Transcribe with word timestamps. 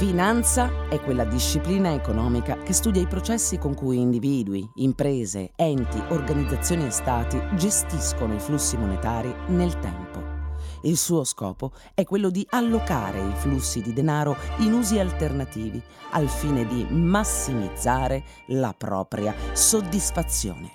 Finanza 0.00 0.88
è 0.88 0.98
quella 0.98 1.26
disciplina 1.26 1.92
economica 1.92 2.56
che 2.62 2.72
studia 2.72 3.02
i 3.02 3.06
processi 3.06 3.58
con 3.58 3.74
cui 3.74 4.00
individui, 4.00 4.66
imprese, 4.76 5.52
enti, 5.56 6.02
organizzazioni 6.08 6.86
e 6.86 6.90
stati 6.90 7.38
gestiscono 7.54 8.34
i 8.34 8.38
flussi 8.38 8.78
monetari 8.78 9.30
nel 9.48 9.78
tempo. 9.78 10.22
Il 10.84 10.96
suo 10.96 11.24
scopo 11.24 11.72
è 11.92 12.04
quello 12.04 12.30
di 12.30 12.46
allocare 12.48 13.20
i 13.20 13.34
flussi 13.34 13.82
di 13.82 13.92
denaro 13.92 14.38
in 14.60 14.72
usi 14.72 14.98
alternativi 14.98 15.82
al 16.12 16.30
fine 16.30 16.66
di 16.66 16.82
massimizzare 16.88 18.24
la 18.46 18.72
propria 18.72 19.34
soddisfazione. 19.52 20.70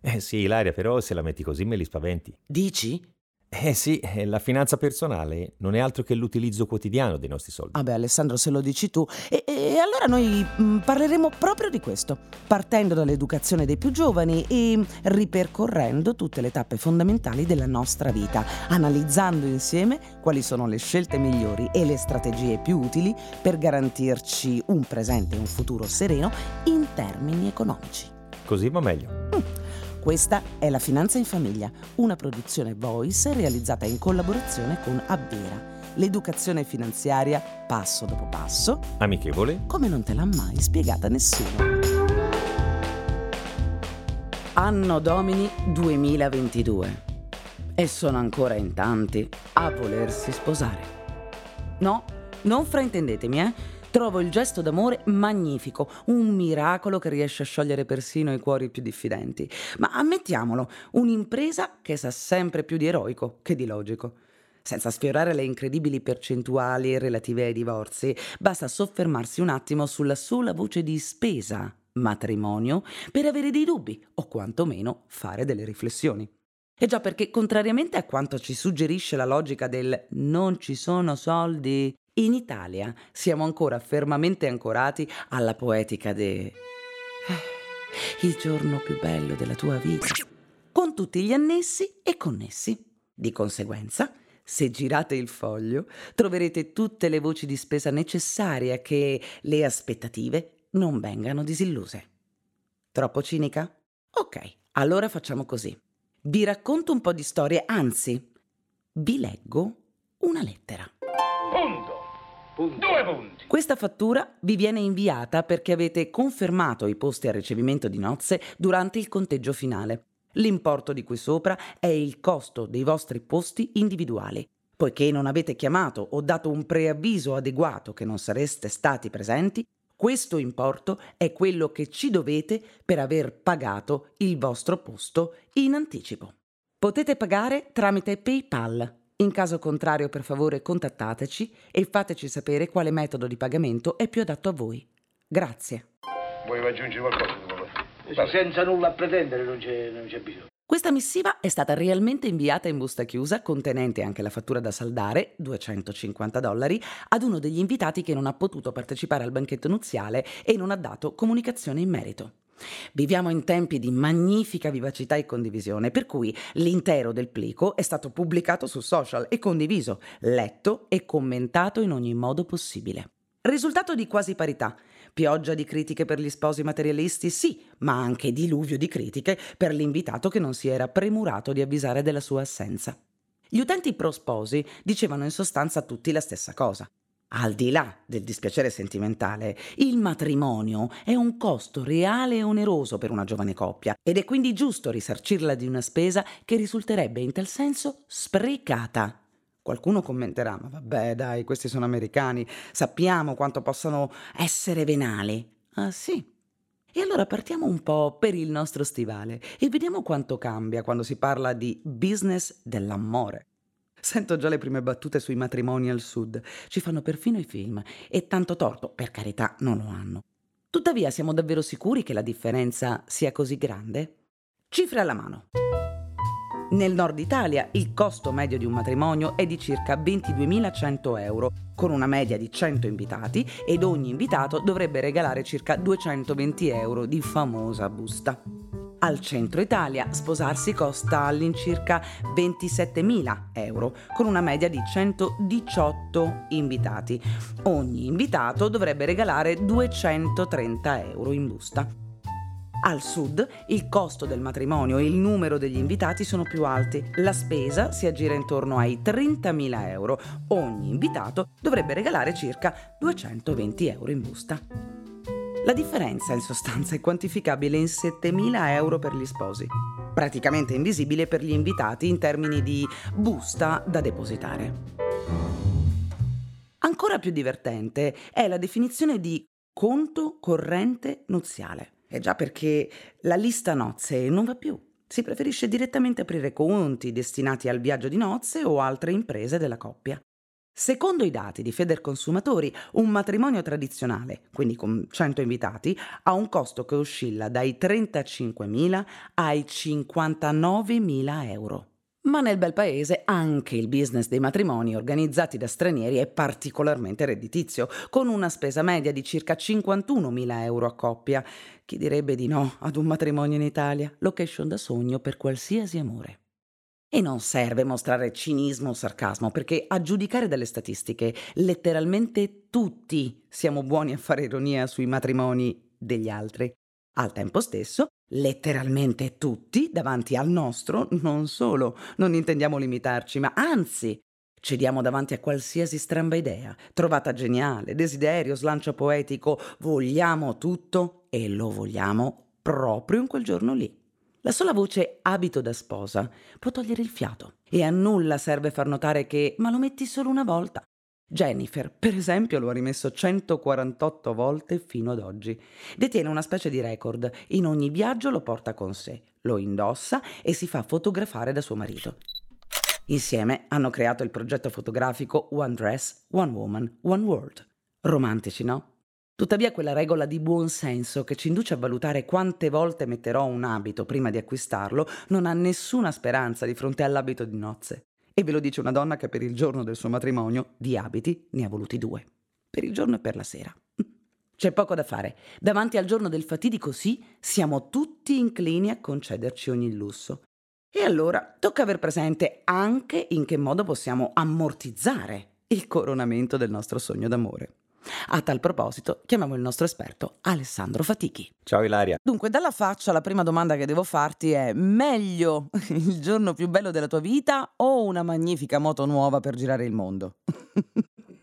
Eh 0.00 0.18
sì, 0.18 0.38
Ilaria, 0.38 0.72
però 0.72 1.00
se 1.00 1.14
la 1.14 1.22
metti 1.22 1.44
così 1.44 1.64
me 1.64 1.76
li 1.76 1.84
spaventi. 1.84 2.36
Dici? 2.44 3.00
Eh 3.48 3.74
sì, 3.74 3.98
eh, 4.00 4.24
la 4.26 4.40
finanza 4.40 4.76
personale 4.76 5.52
non 5.58 5.74
è 5.76 5.78
altro 5.78 6.02
che 6.02 6.14
l'utilizzo 6.14 6.66
quotidiano 6.66 7.16
dei 7.16 7.28
nostri 7.28 7.52
soldi. 7.52 7.72
Vabbè 7.74 7.92
Alessandro, 7.92 8.36
se 8.36 8.50
lo 8.50 8.60
dici 8.60 8.90
tu. 8.90 9.06
E, 9.30 9.44
e 9.46 9.78
allora 9.78 10.06
noi 10.08 10.44
mh, 10.44 10.62
mm, 10.62 10.78
parleremo 10.78 11.30
proprio 11.38 11.70
di 11.70 11.78
questo, 11.78 12.18
partendo 12.46 12.94
dall'educazione 12.94 13.64
dei 13.64 13.76
più 13.76 13.92
giovani 13.92 14.44
e 14.48 14.84
ripercorrendo 15.04 16.16
tutte 16.16 16.40
le 16.40 16.50
tappe 16.50 16.76
fondamentali 16.76 17.46
della 17.46 17.66
nostra 17.66 18.10
vita, 18.10 18.44
analizzando 18.68 19.46
insieme 19.46 20.00
quali 20.20 20.42
sono 20.42 20.66
le 20.66 20.78
scelte 20.78 21.16
migliori 21.16 21.70
e 21.72 21.84
le 21.84 21.96
strategie 21.96 22.58
più 22.58 22.78
utili 22.78 23.14
per 23.40 23.58
garantirci 23.58 24.62
un 24.66 24.82
presente 24.82 25.36
e 25.36 25.38
un 25.38 25.46
futuro 25.46 25.86
sereno 25.86 26.30
in 26.64 26.84
termini 26.94 27.46
economici. 27.46 28.06
Così 28.44 28.68
va 28.68 28.80
meglio. 28.80 29.08
Mm. 29.34 29.65
Questa 30.06 30.40
è 30.60 30.70
La 30.70 30.78
Finanza 30.78 31.18
in 31.18 31.24
Famiglia, 31.24 31.68
una 31.96 32.14
produzione 32.14 32.74
Voice 32.74 33.32
realizzata 33.32 33.86
in 33.86 33.98
collaborazione 33.98 34.78
con 34.84 35.02
Avvera. 35.04 35.60
L'educazione 35.94 36.62
finanziaria 36.62 37.40
passo 37.40 38.04
dopo 38.04 38.28
passo, 38.28 38.78
amichevole, 38.98 39.64
come 39.66 39.88
non 39.88 40.04
te 40.04 40.14
l'ha 40.14 40.24
mai 40.24 40.62
spiegata 40.62 41.08
nessuno. 41.08 41.80
Anno 44.52 45.00
Domini 45.00 45.50
2022. 45.72 47.02
E 47.74 47.88
sono 47.88 48.18
ancora 48.18 48.54
in 48.54 48.74
tanti 48.74 49.28
a 49.54 49.72
volersi 49.72 50.30
sposare. 50.30 50.84
No, 51.80 52.04
non 52.42 52.64
fraintendetemi, 52.64 53.40
eh? 53.40 53.52
Trovo 53.96 54.20
il 54.20 54.30
gesto 54.30 54.60
d'amore 54.60 55.00
magnifico, 55.06 55.88
un 56.08 56.28
miracolo 56.34 56.98
che 56.98 57.08
riesce 57.08 57.44
a 57.44 57.46
sciogliere 57.46 57.86
persino 57.86 58.30
i 58.30 58.38
cuori 58.38 58.68
più 58.68 58.82
diffidenti. 58.82 59.48
Ma 59.78 59.88
ammettiamolo, 59.90 60.68
un'impresa 60.90 61.78
che 61.80 61.96
sa 61.96 62.10
sempre 62.10 62.62
più 62.62 62.76
di 62.76 62.84
eroico 62.84 63.38
che 63.40 63.54
di 63.54 63.64
logico. 63.64 64.16
Senza 64.60 64.90
sfiorare 64.90 65.32
le 65.32 65.44
incredibili 65.44 66.02
percentuali 66.02 66.98
relative 66.98 67.44
ai 67.44 67.54
divorzi, 67.54 68.14
basta 68.38 68.68
soffermarsi 68.68 69.40
un 69.40 69.48
attimo 69.48 69.86
sulla 69.86 70.14
sola 70.14 70.52
voce 70.52 70.82
di 70.82 70.98
spesa 70.98 71.74
matrimonio 71.92 72.82
per 73.10 73.24
avere 73.24 73.48
dei 73.48 73.64
dubbi 73.64 74.06
o 74.16 74.28
quantomeno 74.28 75.04
fare 75.06 75.46
delle 75.46 75.64
riflessioni. 75.64 76.30
E 76.78 76.86
già 76.86 77.00
perché, 77.00 77.30
contrariamente 77.30 77.96
a 77.96 78.04
quanto 78.04 78.38
ci 78.38 78.52
suggerisce 78.52 79.16
la 79.16 79.24
logica 79.24 79.68
del 79.68 80.08
non 80.10 80.60
ci 80.60 80.74
sono 80.74 81.14
soldi, 81.14 81.96
in 82.18 82.34
Italia 82.34 82.94
siamo 83.12 83.44
ancora 83.44 83.78
fermamente 83.78 84.46
ancorati 84.46 85.08
alla 85.28 85.54
poetica 85.54 86.12
de... 86.12 86.52
Il 88.22 88.36
giorno 88.36 88.78
più 88.80 88.98
bello 89.00 89.34
della 89.34 89.54
tua 89.54 89.76
vita, 89.76 90.06
con 90.70 90.94
tutti 90.94 91.22
gli 91.22 91.32
annessi 91.32 92.00
e 92.02 92.16
connessi. 92.16 92.84
Di 93.14 93.32
conseguenza, 93.32 94.12
se 94.44 94.70
girate 94.70 95.14
il 95.14 95.28
foglio, 95.28 95.86
troverete 96.14 96.72
tutte 96.72 97.08
le 97.08 97.20
voci 97.20 97.46
di 97.46 97.56
spesa 97.56 97.90
necessarie 97.90 98.74
a 98.74 98.82
che 98.82 99.20
le 99.42 99.64
aspettative 99.64 100.66
non 100.70 101.00
vengano 101.00 101.42
disilluse. 101.42 102.08
Troppo 102.92 103.22
cinica? 103.22 103.74
Ok, 104.10 104.56
allora 104.72 105.08
facciamo 105.08 105.46
così. 105.46 105.78
Vi 106.20 106.44
racconto 106.44 106.92
un 106.92 107.00
po' 107.00 107.12
di 107.12 107.22
storie, 107.22 107.62
anzi, 107.66 108.32
vi 108.92 109.18
leggo 109.18 109.76
una 110.18 110.42
lettera. 110.42 110.90
Punto. 112.56 112.86
Due 112.86 113.04
punti. 113.04 113.44
Questa 113.46 113.76
fattura 113.76 114.26
vi 114.40 114.56
viene 114.56 114.80
inviata 114.80 115.42
perché 115.42 115.72
avete 115.72 116.08
confermato 116.08 116.86
i 116.86 116.96
posti 116.96 117.28
a 117.28 117.30
ricevimento 117.30 117.86
di 117.86 117.98
nozze 117.98 118.40
durante 118.56 118.98
il 118.98 119.08
conteggio 119.08 119.52
finale. 119.52 120.04
L'importo 120.36 120.94
di 120.94 121.04
qui 121.04 121.18
sopra 121.18 121.54
è 121.78 121.88
il 121.88 122.18
costo 122.18 122.64
dei 122.64 122.82
vostri 122.82 123.20
posti 123.20 123.72
individuali. 123.74 124.48
Poiché 124.74 125.10
non 125.10 125.26
avete 125.26 125.54
chiamato 125.54 126.08
o 126.12 126.22
dato 126.22 126.48
un 126.48 126.64
preavviso 126.64 127.34
adeguato 127.34 127.92
che 127.92 128.06
non 128.06 128.16
sareste 128.16 128.68
stati 128.68 129.10
presenti, 129.10 129.62
questo 129.94 130.38
importo 130.38 130.98
è 131.18 131.34
quello 131.34 131.70
che 131.72 131.90
ci 131.90 132.08
dovete 132.08 132.62
per 132.86 132.98
aver 132.98 133.34
pagato 133.34 134.14
il 134.18 134.38
vostro 134.38 134.78
posto 134.78 135.34
in 135.54 135.74
anticipo. 135.74 136.32
Potete 136.78 137.16
pagare 137.16 137.68
tramite 137.74 138.16
PayPal 138.16 139.04
in 139.18 139.32
caso 139.32 139.58
contrario, 139.58 140.08
per 140.10 140.22
favore, 140.22 140.60
contattateci 140.60 141.54
e 141.70 141.88
fateci 141.90 142.28
sapere 142.28 142.68
quale 142.68 142.90
metodo 142.90 143.26
di 143.26 143.36
pagamento 143.36 143.96
è 143.96 144.08
più 144.08 144.20
adatto 144.20 144.50
a 144.50 144.52
voi. 144.52 144.86
Grazie. 145.26 145.94
Vuoi 146.44 146.58
aggiungere 146.66 147.00
qualcosa? 147.00 147.34
Ma 148.14 148.28
senza 148.28 148.62
nulla 148.62 148.88
a 148.88 148.92
pretendere 148.92 149.44
non 149.44 149.58
c'è, 149.58 149.90
non 149.90 150.06
c'è 150.06 150.20
bisogno. 150.20 150.46
Questa 150.66 150.92
missiva 150.92 151.40
è 151.40 151.48
stata 151.48 151.74
realmente 151.74 152.26
inviata 152.26 152.68
in 152.68 152.76
busta 152.76 153.04
chiusa, 153.04 153.40
contenente 153.40 154.02
anche 154.02 154.20
la 154.20 154.30
fattura 154.30 154.60
da 154.60 154.70
saldare, 154.70 155.34
250 155.36 156.40
dollari, 156.40 156.82
ad 157.08 157.22
uno 157.22 157.38
degli 157.38 157.58
invitati 157.58 158.02
che 158.02 158.14
non 158.14 158.26
ha 158.26 158.34
potuto 158.34 158.72
partecipare 158.72 159.24
al 159.24 159.30
banchetto 159.30 159.68
nuziale 159.68 160.24
e 160.44 160.56
non 160.56 160.70
ha 160.70 160.76
dato 160.76 161.14
comunicazione 161.14 161.80
in 161.80 161.88
merito. 161.88 162.32
Viviamo 162.92 163.30
in 163.30 163.44
tempi 163.44 163.78
di 163.78 163.90
magnifica 163.90 164.70
vivacità 164.70 165.16
e 165.16 165.26
condivisione, 165.26 165.90
per 165.90 166.06
cui 166.06 166.34
l'intero 166.54 167.12
del 167.12 167.28
plico 167.28 167.76
è 167.76 167.82
stato 167.82 168.10
pubblicato 168.10 168.66
su 168.66 168.80
social 168.80 169.26
e 169.28 169.38
condiviso, 169.38 170.00
letto 170.20 170.86
e 170.88 171.04
commentato 171.04 171.80
in 171.80 171.92
ogni 171.92 172.14
modo 172.14 172.44
possibile. 172.44 173.10
Risultato 173.42 173.94
di 173.94 174.06
quasi 174.06 174.34
parità. 174.34 174.76
Pioggia 175.14 175.54
di 175.54 175.64
critiche 175.64 176.04
per 176.04 176.20
gli 176.20 176.28
sposi 176.28 176.62
materialisti, 176.62 177.30
sì, 177.30 177.62
ma 177.78 177.92
anche 177.92 178.32
diluvio 178.32 178.76
di 178.76 178.88
critiche 178.88 179.38
per 179.56 179.72
l'invitato 179.72 180.28
che 180.28 180.40
non 180.40 180.52
si 180.52 180.68
era 180.68 180.88
premurato 180.88 181.52
di 181.52 181.60
avvisare 181.60 182.02
della 182.02 182.20
sua 182.20 182.40
assenza. 182.40 182.98
Gli 183.48 183.60
utenti 183.60 183.94
pro 183.94 184.10
sposi 184.10 184.64
dicevano 184.82 185.24
in 185.24 185.30
sostanza 185.30 185.82
tutti 185.82 186.10
la 186.10 186.20
stessa 186.20 186.52
cosa. 186.54 186.90
Al 187.30 187.54
di 187.54 187.70
là 187.70 187.92
del 188.06 188.22
dispiacere 188.22 188.70
sentimentale, 188.70 189.58
il 189.76 189.96
matrimonio 189.96 190.88
è 191.04 191.14
un 191.16 191.36
costo 191.36 191.82
reale 191.82 192.36
e 192.36 192.42
oneroso 192.44 192.98
per 192.98 193.10
una 193.10 193.24
giovane 193.24 193.52
coppia 193.52 193.96
ed 194.00 194.16
è 194.16 194.24
quindi 194.24 194.52
giusto 194.52 194.92
risarcirla 194.92 195.56
di 195.56 195.66
una 195.66 195.80
spesa 195.80 196.24
che 196.44 196.54
risulterebbe 196.54 197.20
in 197.20 197.32
tal 197.32 197.48
senso 197.48 198.04
sprecata. 198.06 199.20
Qualcuno 199.60 200.02
commenterà, 200.02 200.56
ma 200.60 200.68
vabbè 200.68 201.16
dai, 201.16 201.42
questi 201.42 201.66
sono 201.66 201.84
americani, 201.84 202.46
sappiamo 202.70 203.34
quanto 203.34 203.60
possano 203.60 204.12
essere 204.36 204.84
venali. 204.84 205.44
Ah 205.74 205.90
sì. 205.90 206.24
E 206.92 207.00
allora 207.00 207.26
partiamo 207.26 207.66
un 207.66 207.82
po' 207.82 208.16
per 208.18 208.36
il 208.36 208.50
nostro 208.50 208.84
stivale 208.84 209.40
e 209.58 209.68
vediamo 209.68 210.02
quanto 210.02 210.38
cambia 210.38 210.84
quando 210.84 211.02
si 211.02 211.16
parla 211.16 211.52
di 211.52 211.80
business 211.82 212.60
dell'amore. 212.62 213.46
Sento 214.06 214.36
già 214.36 214.48
le 214.48 214.58
prime 214.58 214.82
battute 214.82 215.18
sui 215.18 215.34
matrimoni 215.34 215.90
al 215.90 215.98
sud. 215.98 216.40
Ci 216.68 216.78
fanno 216.78 217.02
perfino 217.02 217.38
i 217.38 217.44
film. 217.44 217.82
E 218.08 218.28
tanto 218.28 218.54
torto, 218.54 218.88
per 218.88 219.10
carità, 219.10 219.56
non 219.58 219.78
lo 219.78 219.88
hanno. 219.88 220.22
Tuttavia, 220.70 221.10
siamo 221.10 221.32
davvero 221.32 221.60
sicuri 221.60 222.04
che 222.04 222.12
la 222.12 222.22
differenza 222.22 223.02
sia 223.04 223.32
così 223.32 223.56
grande? 223.56 224.14
Cifre 224.68 225.00
alla 225.00 225.12
mano. 225.12 225.46
Nel 226.70 226.94
nord 226.94 227.18
Italia 227.18 227.68
il 227.72 227.94
costo 227.94 228.30
medio 228.30 228.58
di 228.58 228.64
un 228.64 228.74
matrimonio 228.74 229.36
è 229.36 229.44
di 229.44 229.58
circa 229.58 229.96
22.100 229.96 231.18
euro, 231.18 231.50
con 231.74 231.90
una 231.90 232.06
media 232.06 232.38
di 232.38 232.48
100 232.48 232.86
invitati 232.86 233.44
ed 233.66 233.82
ogni 233.82 234.10
invitato 234.10 234.60
dovrebbe 234.60 235.00
regalare 235.00 235.42
circa 235.42 235.74
220 235.74 236.68
euro 236.68 237.06
di 237.06 237.20
famosa 237.20 237.88
busta. 237.88 238.40
Al 239.06 239.20
centro 239.20 239.60
Italia 239.60 240.08
sposarsi 240.10 240.72
costa 240.72 241.22
all'incirca 241.26 242.02
27.000 242.34 243.50
euro, 243.52 243.94
con 244.12 244.26
una 244.26 244.40
media 244.40 244.68
di 244.68 244.82
118 244.84 246.46
invitati. 246.48 247.22
Ogni 247.62 248.06
invitato 248.06 248.68
dovrebbe 248.68 249.04
regalare 249.04 249.64
230 249.64 251.04
euro 251.04 251.30
in 251.30 251.46
busta. 251.46 251.86
Al 252.82 253.00
sud 253.00 253.46
il 253.68 253.88
costo 253.88 254.26
del 254.26 254.40
matrimonio 254.40 254.98
e 254.98 255.04
il 255.04 255.14
numero 255.14 255.56
degli 255.56 255.78
invitati 255.78 256.24
sono 256.24 256.42
più 256.42 256.64
alti. 256.64 257.00
La 257.18 257.32
spesa 257.32 257.92
si 257.92 258.06
aggira 258.06 258.34
intorno 258.34 258.76
ai 258.78 259.02
30.000 259.04 259.88
euro. 259.88 260.18
Ogni 260.48 260.90
invitato 260.90 261.50
dovrebbe 261.60 261.94
regalare 261.94 262.34
circa 262.34 262.74
220 262.98 263.86
euro 263.86 264.10
in 264.10 264.20
busta. 264.20 264.95
La 265.66 265.72
differenza 265.72 266.32
in 266.32 266.40
sostanza 266.40 266.94
è 266.94 267.00
quantificabile 267.00 267.76
in 267.76 267.86
7.000 267.86 268.68
euro 268.68 269.00
per 269.00 269.16
gli 269.16 269.26
sposi, 269.26 269.66
praticamente 270.14 270.74
invisibile 270.74 271.26
per 271.26 271.42
gli 271.42 271.50
invitati 271.50 272.06
in 272.06 272.20
termini 272.20 272.62
di 272.62 272.86
busta 273.12 273.82
da 273.84 274.00
depositare. 274.00 274.72
Ancora 276.78 277.18
più 277.18 277.32
divertente 277.32 278.14
è 278.32 278.46
la 278.46 278.58
definizione 278.58 279.18
di 279.18 279.44
conto 279.72 280.38
corrente 280.38 281.24
nuziale. 281.26 281.94
È 282.06 282.20
già 282.20 282.36
perché 282.36 282.88
la 283.22 283.34
lista 283.34 283.74
nozze 283.74 284.28
non 284.28 284.44
va 284.44 284.54
più. 284.54 284.80
Si 285.04 285.24
preferisce 285.24 285.66
direttamente 285.66 286.20
aprire 286.20 286.52
conti 286.52 287.10
destinati 287.10 287.68
al 287.68 287.80
viaggio 287.80 288.06
di 288.06 288.16
nozze 288.16 288.62
o 288.62 288.78
altre 288.78 289.10
imprese 289.10 289.58
della 289.58 289.78
coppia. 289.78 290.20
Secondo 290.78 291.24
i 291.24 291.30
dati 291.30 291.62
di 291.62 291.72
Federconsumatori, 291.72 292.70
un 292.92 293.08
matrimonio 293.08 293.62
tradizionale, 293.62 294.42
quindi 294.52 294.76
con 294.76 295.06
100 295.10 295.40
invitati, 295.40 295.98
ha 296.24 296.34
un 296.34 296.50
costo 296.50 296.84
che 296.84 296.96
oscilla 296.96 297.48
dai 297.48 297.78
35.000 297.80 299.04
ai 299.36 299.64
59.000 299.66 301.50
euro. 301.50 301.86
Ma 302.24 302.42
nel 302.42 302.58
bel 302.58 302.74
paese 302.74 303.22
anche 303.24 303.74
il 303.74 303.88
business 303.88 304.28
dei 304.28 304.38
matrimoni 304.38 304.94
organizzati 304.94 305.56
da 305.56 305.66
stranieri 305.66 306.16
è 306.16 306.26
particolarmente 306.26 307.24
redditizio, 307.24 307.88
con 308.10 308.28
una 308.28 308.50
spesa 308.50 308.82
media 308.82 309.12
di 309.12 309.24
circa 309.24 309.54
51.000 309.54 310.62
euro 310.62 310.84
a 310.84 310.94
coppia. 310.94 311.42
Chi 311.86 311.96
direbbe 311.96 312.34
di 312.34 312.48
no 312.48 312.74
ad 312.80 312.96
un 312.96 313.06
matrimonio 313.06 313.56
in 313.56 313.62
Italia? 313.62 314.14
Location 314.18 314.68
da 314.68 314.76
sogno 314.76 315.20
per 315.20 315.38
qualsiasi 315.38 315.96
amore. 315.96 316.40
E 317.08 317.20
non 317.20 317.40
serve 317.40 317.84
mostrare 317.84 318.32
cinismo 318.32 318.90
o 318.90 318.92
sarcasmo, 318.92 319.50
perché 319.50 319.84
a 319.86 320.02
giudicare 320.02 320.48
dalle 320.48 320.64
statistiche, 320.64 321.34
letteralmente 321.54 322.68
tutti 322.68 323.44
siamo 323.48 323.82
buoni 323.82 324.12
a 324.12 324.18
fare 324.18 324.44
ironia 324.44 324.86
sui 324.86 325.06
matrimoni 325.06 325.94
degli 325.96 326.28
altri. 326.28 326.72
Al 327.18 327.32
tempo 327.32 327.60
stesso, 327.60 328.08
letteralmente 328.30 329.38
tutti 329.38 329.90
davanti 329.92 330.36
al 330.36 330.48
nostro 330.48 331.08
non 331.22 331.46
solo 331.46 331.96
non 332.16 332.34
intendiamo 332.34 332.76
limitarci, 332.76 333.38
ma 333.38 333.52
anzi 333.54 334.18
cediamo 334.60 335.00
davanti 335.00 335.32
a 335.32 335.38
qualsiasi 335.38 335.96
stramba 335.96 336.34
idea, 336.34 336.76
trovata 336.92 337.32
geniale, 337.32 337.94
desiderio, 337.94 338.56
slancio 338.56 338.94
poetico, 338.94 339.60
vogliamo 339.78 340.58
tutto 340.58 341.26
e 341.30 341.48
lo 341.48 341.70
vogliamo 341.70 342.48
proprio 342.60 343.20
in 343.20 343.28
quel 343.28 343.44
giorno 343.44 343.74
lì. 343.74 344.05
La 344.46 344.52
sola 344.52 344.72
voce 344.72 345.18
abito 345.22 345.60
da 345.60 345.72
sposa 345.72 346.30
può 346.60 346.70
togliere 346.70 347.02
il 347.02 347.08
fiato 347.08 347.54
e 347.68 347.82
a 347.82 347.90
nulla 347.90 348.38
serve 348.38 348.70
far 348.70 348.86
notare 348.86 349.26
che 349.26 349.56
ma 349.58 349.70
lo 349.70 349.78
metti 349.80 350.06
solo 350.06 350.28
una 350.28 350.44
volta, 350.44 350.84
Jennifer, 351.28 351.90
per 351.90 352.14
esempio, 352.14 352.60
lo 352.60 352.68
ha 352.68 352.72
rimesso 352.72 353.10
148 353.10 354.34
volte 354.34 354.78
fino 354.78 355.10
ad 355.10 355.18
oggi. 355.18 355.60
Detiene 355.96 356.28
una 356.28 356.42
specie 356.42 356.70
di 356.70 356.80
record. 356.80 357.28
In 357.48 357.66
ogni 357.66 357.90
viaggio 357.90 358.30
lo 358.30 358.40
porta 358.40 358.72
con 358.72 358.94
sé, 358.94 359.24
lo 359.40 359.58
indossa 359.58 360.22
e 360.40 360.52
si 360.52 360.68
fa 360.68 360.84
fotografare 360.84 361.50
da 361.50 361.60
suo 361.60 361.74
marito. 361.74 362.18
Insieme 363.06 363.64
hanno 363.66 363.90
creato 363.90 364.22
il 364.22 364.30
progetto 364.30 364.70
fotografico 364.70 365.48
One 365.56 365.74
Dress, 365.74 366.26
One 366.30 366.52
Woman, 366.52 366.98
One 367.02 367.24
World. 367.24 367.66
Romantici, 368.02 368.62
no? 368.62 368.95
Tuttavia 369.36 369.70
quella 369.70 369.92
regola 369.92 370.24
di 370.24 370.40
buon 370.40 370.70
senso 370.70 371.22
che 371.22 371.36
ci 371.36 371.48
induce 371.48 371.74
a 371.74 371.76
valutare 371.76 372.24
quante 372.24 372.70
volte 372.70 373.04
metterò 373.04 373.44
un 373.44 373.64
abito 373.64 374.06
prima 374.06 374.30
di 374.30 374.38
acquistarlo 374.38 375.06
non 375.28 375.44
ha 375.44 375.52
nessuna 375.52 376.10
speranza 376.10 376.64
di 376.64 376.74
fronte 376.74 377.02
all'abito 377.02 377.44
di 377.44 377.54
nozze. 377.54 378.06
E 378.32 378.42
ve 378.42 378.52
lo 378.52 378.60
dice 378.60 378.80
una 378.80 378.92
donna 378.92 379.18
che 379.18 379.28
per 379.28 379.42
il 379.42 379.54
giorno 379.54 379.84
del 379.84 379.94
suo 379.94 380.08
matrimonio 380.08 380.70
di 380.78 380.96
abiti 380.96 381.48
ne 381.50 381.66
ha 381.66 381.68
voluti 381.68 381.98
due. 381.98 382.24
Per 382.70 382.82
il 382.82 382.94
giorno 382.94 383.16
e 383.16 383.18
per 383.18 383.36
la 383.36 383.42
sera. 383.42 383.74
C'è 384.56 384.72
poco 384.72 384.94
da 384.94 385.04
fare. 385.04 385.36
Davanti 385.60 385.98
al 385.98 386.06
giorno 386.06 386.30
del 386.30 386.42
fatidico 386.42 386.90
sì, 386.90 387.22
siamo 387.38 387.90
tutti 387.90 388.38
inclini 388.38 388.88
a 388.88 389.02
concederci 389.02 389.68
ogni 389.68 389.92
lusso. 389.92 390.44
E 390.90 391.02
allora 391.02 391.56
tocca 391.58 391.82
aver 391.82 391.98
presente 391.98 392.62
anche 392.64 393.26
in 393.32 393.44
che 393.44 393.58
modo 393.58 393.84
possiamo 393.84 394.30
ammortizzare 394.32 395.56
il 395.66 395.86
coronamento 395.88 396.56
del 396.56 396.70
nostro 396.70 396.98
sogno 396.98 397.28
d'amore. 397.28 397.74
A 398.28 398.40
tal 398.40 398.60
proposito, 398.60 399.20
chiamiamo 399.26 399.54
il 399.54 399.60
nostro 399.60 399.84
esperto 399.84 400.36
Alessandro 400.42 401.02
Fatichi. 401.02 401.50
Ciao 401.62 401.82
Ilaria. 401.82 402.18
Dunque, 402.22 402.50
dalla 402.50 402.70
faccia 402.70 403.12
la 403.12 403.20
prima 403.20 403.42
domanda 403.42 403.76
che 403.76 403.86
devo 403.86 404.02
farti 404.02 404.52
è: 404.52 404.72
meglio 404.72 405.70
il 405.88 406.20
giorno 406.20 406.54
più 406.54 406.68
bello 406.68 406.90
della 406.90 407.08
tua 407.08 407.20
vita 407.20 407.72
o 407.76 408.04
una 408.04 408.22
magnifica 408.22 408.78
moto 408.78 409.06
nuova 409.06 409.40
per 409.40 409.54
girare 409.54 409.84
il 409.84 409.92
mondo? 409.92 410.36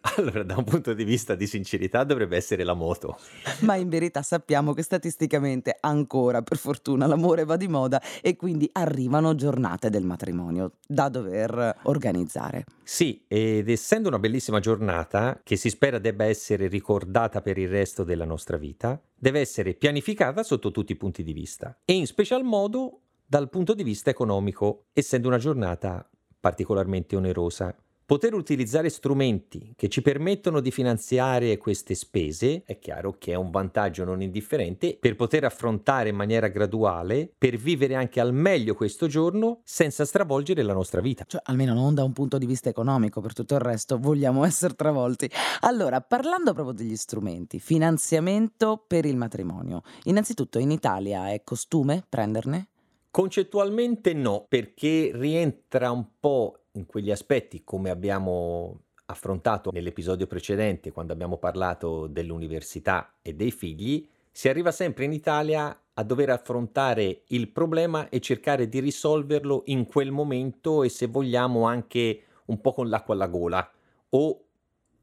Allora, 0.18 0.44
da 0.44 0.58
un 0.58 0.66
punto 0.66 0.94
di 0.94 1.04
vista 1.04 1.34
di 1.34 1.48
sincerità 1.48 2.04
dovrebbe 2.04 2.36
essere 2.36 2.64
la 2.64 2.74
moto. 2.74 3.18
Ma 3.62 3.76
in 3.76 3.90
verità 3.90 4.22
sappiamo 4.22 4.74
che 4.74 4.84
statisticamente 4.84 5.78
ancora, 5.80 6.42
per 6.42 6.58
fortuna, 6.58 7.08
l'amore 7.08 7.46
va 7.46 7.56
di 7.56 7.68
moda 7.68 8.02
e 8.22 8.36
quindi 8.36 8.70
arrivano 8.74 9.34
giornate 9.34 9.90
del 9.90 10.04
matrimonio 10.04 10.74
da 10.86 11.08
dover 11.10 11.80
organizzare. 11.84 12.66
Sì, 12.84 13.24
ed 13.28 13.70
essendo 13.70 14.10
una 14.10 14.20
bellissima 14.20 14.60
giornata 14.60 15.40
che 15.42 15.56
si 15.56 15.70
spera 15.70 16.00
debba 16.00 16.26
essere 16.26 16.68
ricordata 16.68 17.42
per 17.42 17.58
il 17.58 17.70
resto 17.70 18.04
della 18.04 18.26
nostra 18.26 18.58
vita, 18.58 19.02
deve 19.16 19.40
essere 19.40 19.74
pianificata 19.74 20.44
sotto 20.44 20.72
tutti 20.72 20.92
i 20.92 20.98
punti 20.98 21.24
di 21.24 21.34
vista 21.34 21.78
e 21.86 21.94
in 21.94 22.06
special 22.06 22.44
modo 22.44 23.00
dal 23.26 23.50
punto 23.50 23.74
di 23.74 23.84
vista 23.84 24.10
economico, 24.10 24.88
essendo 24.94 25.28
una 25.28 25.38
giornata 25.38 26.08
particolarmente 26.40 27.16
onerosa. 27.16 27.74
Poter 28.06 28.34
utilizzare 28.34 28.90
strumenti 28.90 29.72
che 29.78 29.88
ci 29.88 30.02
permettono 30.02 30.60
di 30.60 30.72
finanziare 30.72 31.58
queste 31.58 31.96
spese 31.96 32.64
è 32.66 32.78
chiaro 32.78 33.16
che 33.18 33.32
è 33.32 33.36
un 33.36 33.50
vantaggio 33.50 34.04
non 34.04 34.22
indifferente 34.22 34.98
per 35.00 35.16
poter 35.16 35.46
affrontare 35.46 36.10
in 36.10 36.16
maniera 36.18 36.50
graduale, 36.50 37.32
per 37.38 37.56
vivere 37.56 37.96
anche 37.96 38.20
al 38.20 38.34
meglio 38.34 38.76
questo 38.76 39.08
giorno 39.08 39.62
senza 39.64 40.04
stravolgere 40.04 40.64
la 40.64 40.74
nostra 40.74 41.00
vita. 41.00 41.24
Cioè, 41.26 41.44
almeno 41.46 41.74
non 41.74 41.94
da 41.94 42.04
un 42.04 42.12
punto 42.12 42.38
di 42.38 42.46
vista 42.46 42.68
economico, 42.68 43.22
per 43.22 43.32
tutto 43.32 43.54
il 43.54 43.62
resto 43.62 43.98
vogliamo 43.98 44.44
essere 44.46 44.76
travolti. 44.76 45.32
Allora, 45.62 46.02
parlando 46.02 46.52
proprio 46.52 46.76
degli 46.76 46.98
strumenti, 46.98 47.62
finanziamento 47.62 48.84
per 48.86 49.06
il 49.06 49.16
matrimonio. 49.16 49.82
Innanzitutto 50.04 50.60
in 50.60 50.72
Italia 50.72 51.32
è 51.32 51.42
costume 51.46 52.04
prenderne? 52.10 52.68
Concettualmente 53.10 54.14
no, 54.14 54.46
perché 54.50 55.12
rientra 55.14 55.92
un 55.92 56.06
po' 56.20 56.63
in 56.74 56.86
quegli 56.86 57.12
aspetti 57.12 57.64
come 57.64 57.90
abbiamo 57.90 58.82
affrontato 59.06 59.72
nell'episodio 59.72 60.28
precedente 60.28 60.92
quando 60.92 61.14
abbiamo 61.14 61.38
parlato 61.38 62.08
dell'università 62.08 63.16
e 63.22 63.34
dei 63.34 63.52
figli, 63.52 64.08
si 64.32 64.50
arriva 64.50 64.72
sempre 64.72 65.06
in 65.06 65.14
Italia 65.14 65.78
a 65.94 66.04
dover 66.04 66.32
affrontare 66.32 67.24
il 67.28 67.50
problema 67.50 68.10
e 68.10 68.20
cercare 68.20 68.68
di 68.68 68.80
risolverlo 68.80 69.64
in 69.66 69.86
quel 69.86 70.12
momento 70.12 70.84
e 70.84 70.90
se 70.90 71.06
vogliamo 71.06 71.66
anche 71.66 72.24
un 72.46 72.60
po' 72.60 72.74
con 72.74 72.90
l'acqua 72.90 73.14
alla 73.14 73.28
gola 73.28 73.72
o 74.10 74.44